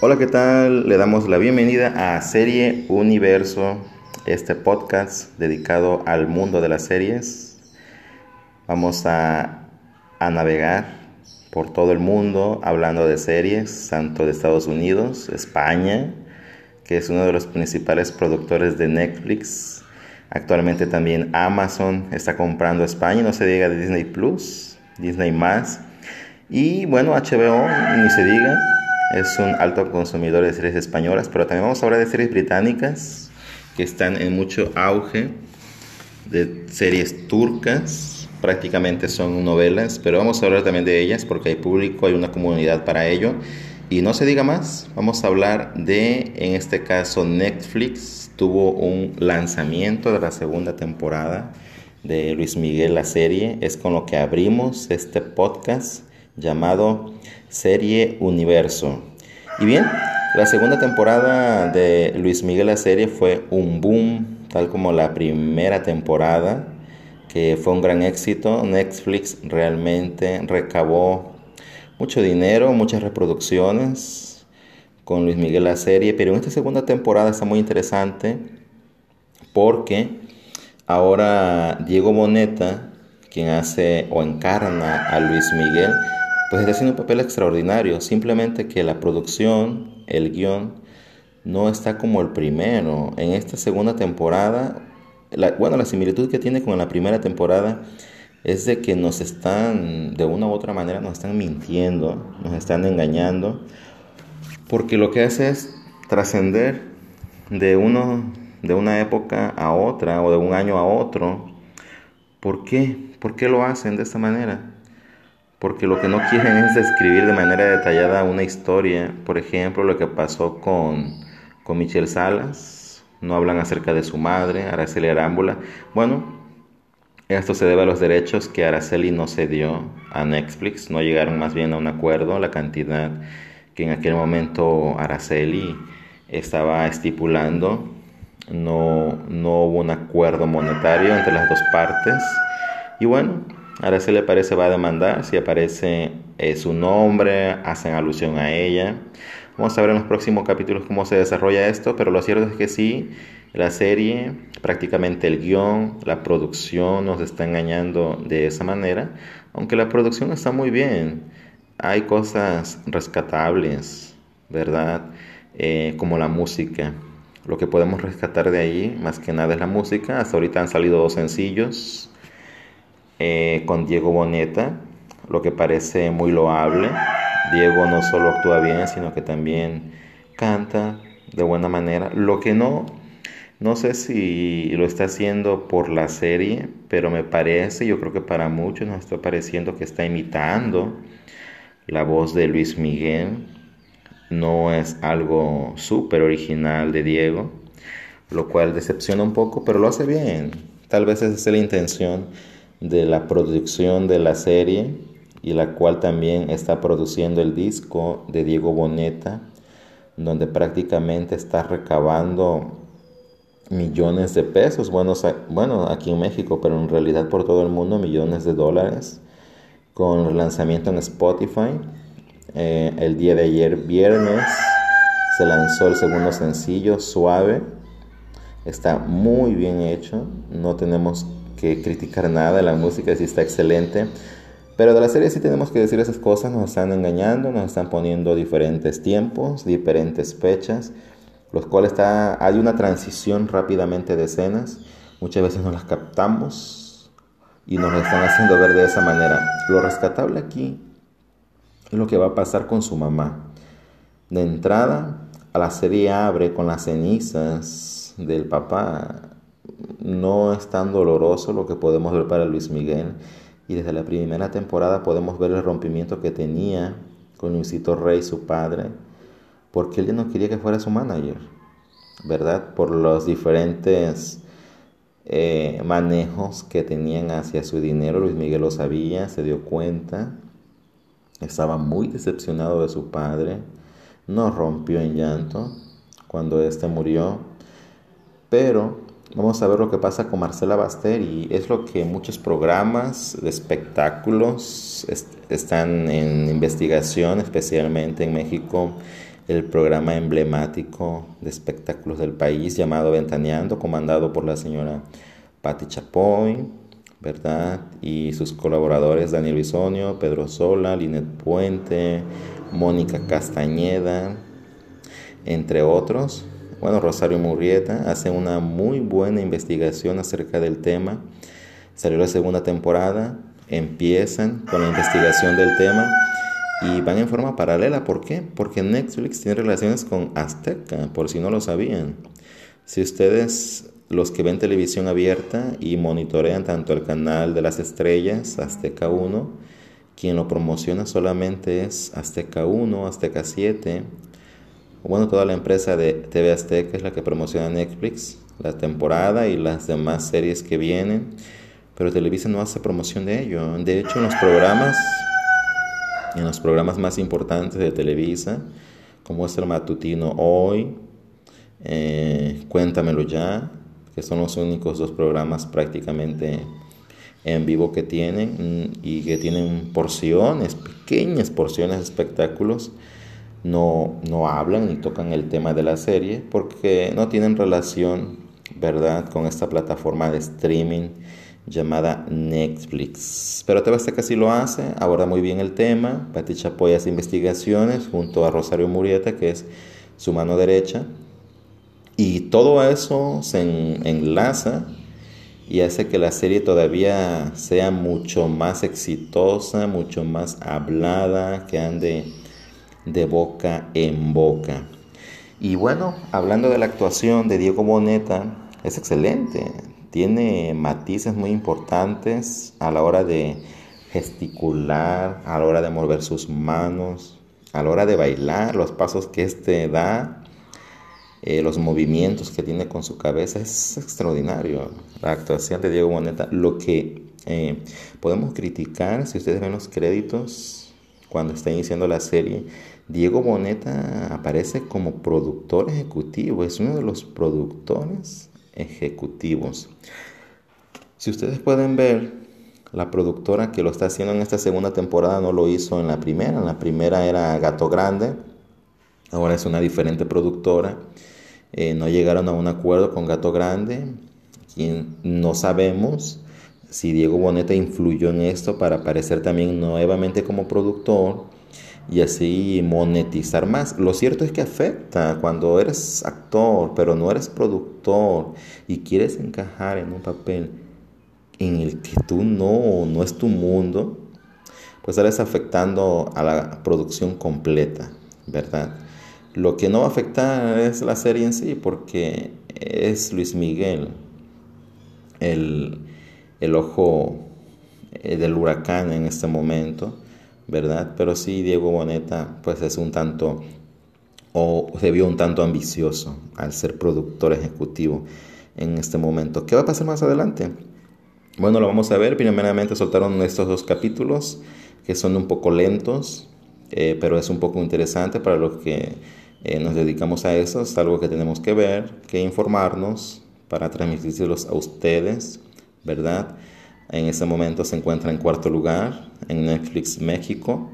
[0.00, 0.88] Hola, ¿qué tal?
[0.88, 3.84] Le damos la bienvenida a Serie Universo,
[4.26, 7.58] este podcast dedicado al mundo de las series.
[8.68, 9.64] Vamos a,
[10.20, 10.84] a navegar
[11.50, 16.14] por todo el mundo hablando de series, tanto de Estados Unidos, España,
[16.84, 19.82] que es uno de los principales productores de Netflix.
[20.30, 25.80] Actualmente también Amazon está comprando España, no se diga de Disney Plus, Disney más.
[26.48, 28.77] Y bueno, HBO, ni se diga
[29.14, 33.30] es un alto consumidor de series españolas, pero también vamos a hablar de series británicas
[33.76, 35.30] que están en mucho auge,
[36.26, 41.54] de series turcas, prácticamente son novelas, pero vamos a hablar también de ellas porque hay
[41.56, 43.34] público, hay una comunidad para ello.
[43.90, 49.14] Y no se diga más, vamos a hablar de, en este caso, Netflix tuvo un
[49.18, 51.52] lanzamiento de la segunda temporada
[52.02, 53.56] de Luis Miguel, la serie.
[53.62, 56.02] Es con lo que abrimos este podcast
[56.38, 57.14] llamado
[57.48, 59.00] Serie Universo.
[59.58, 59.84] Y bien,
[60.34, 65.82] la segunda temporada de Luis Miguel la serie fue un boom, tal como la primera
[65.82, 66.68] temporada,
[67.28, 68.62] que fue un gran éxito.
[68.64, 71.32] Netflix realmente recabó
[71.98, 74.46] mucho dinero, muchas reproducciones
[75.04, 78.36] con Luis Miguel la serie, pero en esta segunda temporada está muy interesante
[79.52, 80.10] porque
[80.86, 82.90] ahora Diego Boneta,
[83.32, 85.92] quien hace o encarna a Luis Miguel,
[86.50, 90.74] pues está haciendo un papel extraordinario, simplemente que la producción, el guion,
[91.44, 93.12] no está como el primero.
[93.16, 94.82] En esta segunda temporada,
[95.58, 97.82] bueno, la similitud que tiene con la primera temporada
[98.44, 102.84] es de que nos están, de una u otra manera, nos están mintiendo, nos están
[102.84, 103.62] engañando,
[104.68, 105.74] porque lo que hace es
[106.08, 106.82] trascender
[107.50, 108.32] de uno,
[108.62, 111.50] de una época a otra o de un año a otro.
[112.40, 112.96] ¿Por qué?
[113.18, 114.77] ¿Por qué lo hacen de esta manera?
[115.58, 119.12] Porque lo que no quieren es describir de manera detallada una historia.
[119.26, 121.14] Por ejemplo, lo que pasó con,
[121.64, 123.04] con Michelle Salas.
[123.20, 125.56] No hablan acerca de su madre, Araceli Arámbula.
[125.94, 126.22] Bueno,
[127.28, 129.82] esto se debe a los derechos que Araceli no cedió
[130.12, 130.90] a Netflix.
[130.90, 132.38] No llegaron más bien a un acuerdo.
[132.38, 133.10] La cantidad
[133.74, 135.76] que en aquel momento Araceli
[136.28, 137.92] estaba estipulando.
[138.48, 142.22] No, no hubo un acuerdo monetario entre las dos partes.
[143.00, 143.42] Y bueno,
[143.80, 148.96] Le parece va a demandar, si aparece eh, su nombre, hacen alusión a ella.
[149.56, 152.56] Vamos a ver en los próximos capítulos cómo se desarrolla esto, pero lo cierto es
[152.56, 153.10] que sí,
[153.52, 159.12] la serie, prácticamente el guion, la producción nos está engañando de esa manera,
[159.52, 161.22] aunque la producción está muy bien.
[161.78, 164.16] Hay cosas rescatables,
[164.48, 165.02] ¿verdad?
[165.54, 166.94] Eh, como la música.
[167.46, 170.20] Lo que podemos rescatar de ahí, más que nada, es la música.
[170.20, 172.10] Hasta ahorita han salido dos sencillos
[173.18, 174.80] eh, con Diego Boneta,
[175.28, 176.88] lo que parece muy loable.
[177.52, 179.92] Diego no solo actúa bien, sino que también
[180.36, 181.00] canta
[181.32, 182.10] de buena manera.
[182.14, 182.86] Lo que no,
[183.60, 188.20] no sé si lo está haciendo por la serie, pero me parece, yo creo que
[188.20, 190.96] para muchos nos está pareciendo que está imitando
[191.86, 193.46] la voz de Luis Miguel.
[194.30, 197.50] No es algo súper original de Diego,
[198.30, 200.52] lo cual decepciona un poco, pero lo hace bien.
[200.88, 202.26] Tal vez esa es la intención
[202.80, 204.96] de la producción de la serie
[205.42, 209.40] y la cual también está produciendo el disco de Diego Boneta,
[210.16, 212.72] donde prácticamente está recabando
[213.70, 215.12] millones de pesos, bueno,
[215.48, 219.20] bueno, aquí en México, pero en realidad por todo el mundo millones de dólares,
[219.94, 221.80] con el lanzamiento en Spotify.
[222.54, 224.42] Eh, el día de ayer, viernes,
[225.36, 227.62] se lanzó el segundo sencillo, Suave.
[228.64, 231.26] Está muy bien hecho, no tenemos
[231.60, 234.08] que criticar nada, la música sí está excelente.
[234.76, 237.90] Pero de la serie sí tenemos que decir esas cosas, nos están engañando, nos están
[237.90, 240.92] poniendo diferentes tiempos, diferentes fechas,
[241.52, 244.78] los cuales está, hay una transición rápidamente de escenas,
[245.20, 247.10] muchas veces no las captamos
[247.66, 249.40] y nos están haciendo ver de esa manera.
[249.68, 250.80] Lo rescatable aquí
[251.90, 253.50] es lo que va a pasar con su mamá.
[254.30, 255.22] De entrada,
[255.52, 259.37] a la serie abre con las cenizas del papá
[260.00, 263.14] no es tan doloroso lo que podemos ver para Luis Miguel.
[263.68, 266.96] Y desde la primera temporada podemos ver el rompimiento que tenía
[267.36, 268.86] con Luisito Rey, su padre,
[269.70, 271.36] porque él no quería que fuera su manager,
[272.24, 272.74] ¿verdad?
[272.74, 274.40] Por los diferentes
[275.24, 278.20] eh, manejos que tenían hacia su dinero.
[278.20, 280.32] Luis Miguel lo sabía, se dio cuenta,
[281.40, 283.58] estaba muy decepcionado de su padre,
[284.26, 285.70] no rompió en llanto
[286.26, 287.38] cuando éste murió,
[288.48, 292.38] pero Vamos a ver lo que pasa con Marcela Baster y es lo que muchos
[292.38, 295.06] programas de espectáculos
[295.50, 298.92] están en investigación, especialmente en México.
[299.46, 305.02] el programa emblemático de espectáculos del país llamado Ventaneando, comandado por la señora
[305.62, 306.66] Patti Chapoy,
[307.20, 307.80] ¿verdad?
[308.02, 312.22] Y sus colaboradores Daniel Bisonio, Pedro Sola, Linet Puente,
[312.72, 314.36] Mónica Castañeda,
[315.46, 316.44] entre otros.
[316.80, 321.20] Bueno, Rosario Murrieta hace una muy buena investigación acerca del tema.
[321.96, 323.36] Salió la segunda temporada,
[323.66, 326.08] empiezan con la investigación del tema
[326.82, 328.04] y van en forma paralela.
[328.04, 328.42] ¿Por qué?
[328.54, 332.14] Porque Netflix tiene relaciones con Azteca, por si no lo sabían.
[332.84, 338.60] Si ustedes, los que ven televisión abierta y monitorean tanto el canal de las estrellas,
[338.60, 339.50] Azteca 1,
[340.14, 344.04] quien lo promociona solamente es Azteca 1, Azteca 7,
[345.02, 349.56] bueno, toda la empresa de TV Azteca es la que promociona Netflix, la temporada y
[349.56, 351.30] las demás series que vienen,
[351.96, 353.76] pero Televisa no hace promoción de ello.
[353.78, 354.96] De hecho, en los programas
[356.36, 358.62] en los programas más importantes de Televisa,
[359.22, 360.94] como es el matutino Hoy,
[361.84, 363.70] eh, Cuéntamelo Ya,
[364.14, 366.60] que son los únicos dos programas prácticamente
[367.44, 372.92] en vivo que tienen mm, y que tienen porciones, pequeñas porciones de espectáculos.
[373.64, 378.38] No, no hablan ni tocan el tema de la serie porque no tienen relación,
[378.76, 381.08] ¿verdad?, con esta plataforma de streaming
[381.66, 383.62] llamada Netflix.
[383.66, 386.28] Pero TV Azteca sí lo hace, aborda muy bien el tema.
[386.32, 389.64] Pati Chapoy hace investigaciones junto a Rosario Murieta, que es
[390.16, 391.04] su mano derecha.
[392.16, 394.86] Y todo eso se enlaza
[395.68, 402.24] y hace que la serie todavía sea mucho más exitosa, mucho más hablada, que ande
[403.12, 404.86] de boca en boca.
[405.60, 409.64] Y bueno, hablando de la actuación de Diego Boneta, es excelente
[410.10, 413.56] tiene matices muy importantes a la hora de
[414.10, 417.38] gesticular, a la hora de mover sus manos,
[417.72, 420.44] a la hora de bailar, los pasos que éste da,
[421.42, 424.90] eh, los movimientos que tiene con su cabeza, es extraordinario.
[425.20, 427.82] La actuación de Diego Boneta, lo que eh,
[428.20, 430.94] podemos criticar, si ustedes ven los créditos,
[431.28, 432.64] cuando está iniciando la serie,
[433.08, 439.88] Diego Boneta aparece como productor ejecutivo, es uno de los productores ejecutivos.
[441.16, 442.32] Si ustedes pueden ver,
[442.92, 446.20] la productora que lo está haciendo en esta segunda temporada no lo hizo en la
[446.20, 446.58] primera.
[446.58, 448.34] En la primera era Gato Grande,
[449.30, 450.98] ahora es una diferente productora.
[451.72, 454.06] Eh, no llegaron a un acuerdo con Gato Grande,
[454.74, 456.40] quien no sabemos
[456.90, 461.44] si Diego Boneta influyó en esto para aparecer también nuevamente como productor
[462.10, 463.98] y así monetizar más.
[463.98, 468.54] Lo cierto es que afecta cuando eres actor, pero no eres productor
[468.86, 470.70] y quieres encajar en un papel
[471.58, 474.18] en el que tú no, no es tu mundo,
[475.02, 478.10] pues sales afectando a la producción completa,
[478.46, 478.96] ¿verdad?
[479.54, 484.08] Lo que no va a afectar es la serie en sí, porque es Luis Miguel,
[485.40, 485.98] el,
[486.60, 487.36] el ojo
[488.12, 490.14] eh, del huracán en este momento
[490.68, 491.14] ¿verdad?
[491.16, 493.64] Pero sí, Diego Boneta, pues es un tanto,
[494.52, 498.24] o se vio un tanto ambicioso al ser productor ejecutivo
[498.76, 499.66] en este momento.
[499.66, 500.70] ¿Qué va a pasar más adelante?
[501.58, 502.36] Bueno, lo vamos a ver.
[502.36, 504.60] Primeramente soltaron estos dos capítulos
[505.06, 506.48] que son un poco lentos,
[506.90, 509.14] eh, pero es un poco interesante para los que
[509.64, 510.82] eh, nos dedicamos a eso.
[510.82, 515.60] Es algo que tenemos que ver, que informarnos para transmitírselos a ustedes,
[516.04, 516.56] ¿verdad?
[517.10, 520.90] En ese momento se encuentra en cuarto lugar en Netflix México.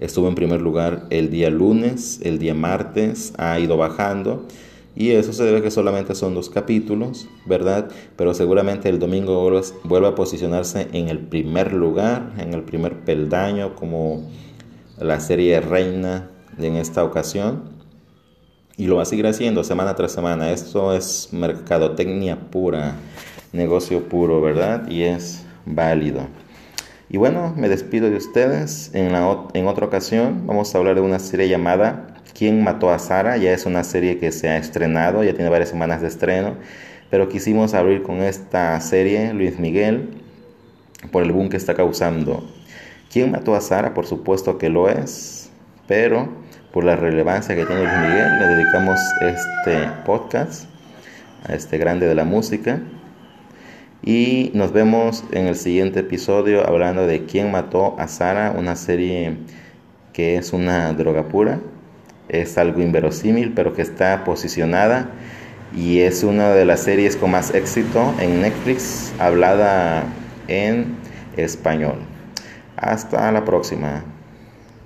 [0.00, 4.46] Estuvo en primer lugar el día lunes, el día martes ha ido bajando
[4.96, 7.90] y eso se debe que solamente son dos capítulos, ¿verdad?
[8.16, 9.50] Pero seguramente el domingo
[9.84, 14.28] vuelve a posicionarse en el primer lugar, en el primer peldaño como
[14.98, 17.76] la serie reina en esta ocasión.
[18.78, 20.50] Y lo va a seguir haciendo semana tras semana.
[20.50, 22.96] Esto es mercadotecnia pura
[23.56, 24.88] negocio puro, ¿verdad?
[24.88, 26.28] Y es válido.
[27.08, 28.90] Y bueno, me despido de ustedes.
[28.94, 33.36] En, otra ocasión vamos a hablar de una serie llamada ¿Quién mató a Sara?
[33.36, 36.56] Ya es una serie que se ha estrenado, ya tiene varias semanas de estreno,
[37.08, 40.10] pero quisimos abrir con esta serie Luis Miguel
[41.12, 42.44] por el boom que está causando.
[43.10, 43.94] ¿Quién mató a Sara?
[43.94, 45.48] Por supuesto que lo es,
[45.86, 46.28] pero
[46.72, 50.68] por la relevancia que tiene Luis Miguel le dedicamos este podcast
[51.48, 52.80] a este grande de la música.
[54.06, 59.36] Y nos vemos en el siguiente episodio hablando de quién mató a Sara, una serie
[60.12, 61.58] que es una droga pura.
[62.28, 65.10] Es algo inverosímil, pero que está posicionada
[65.74, 70.04] y es una de las series con más éxito en Netflix, hablada
[70.46, 70.94] en
[71.36, 71.98] español.
[72.76, 74.04] Hasta la próxima.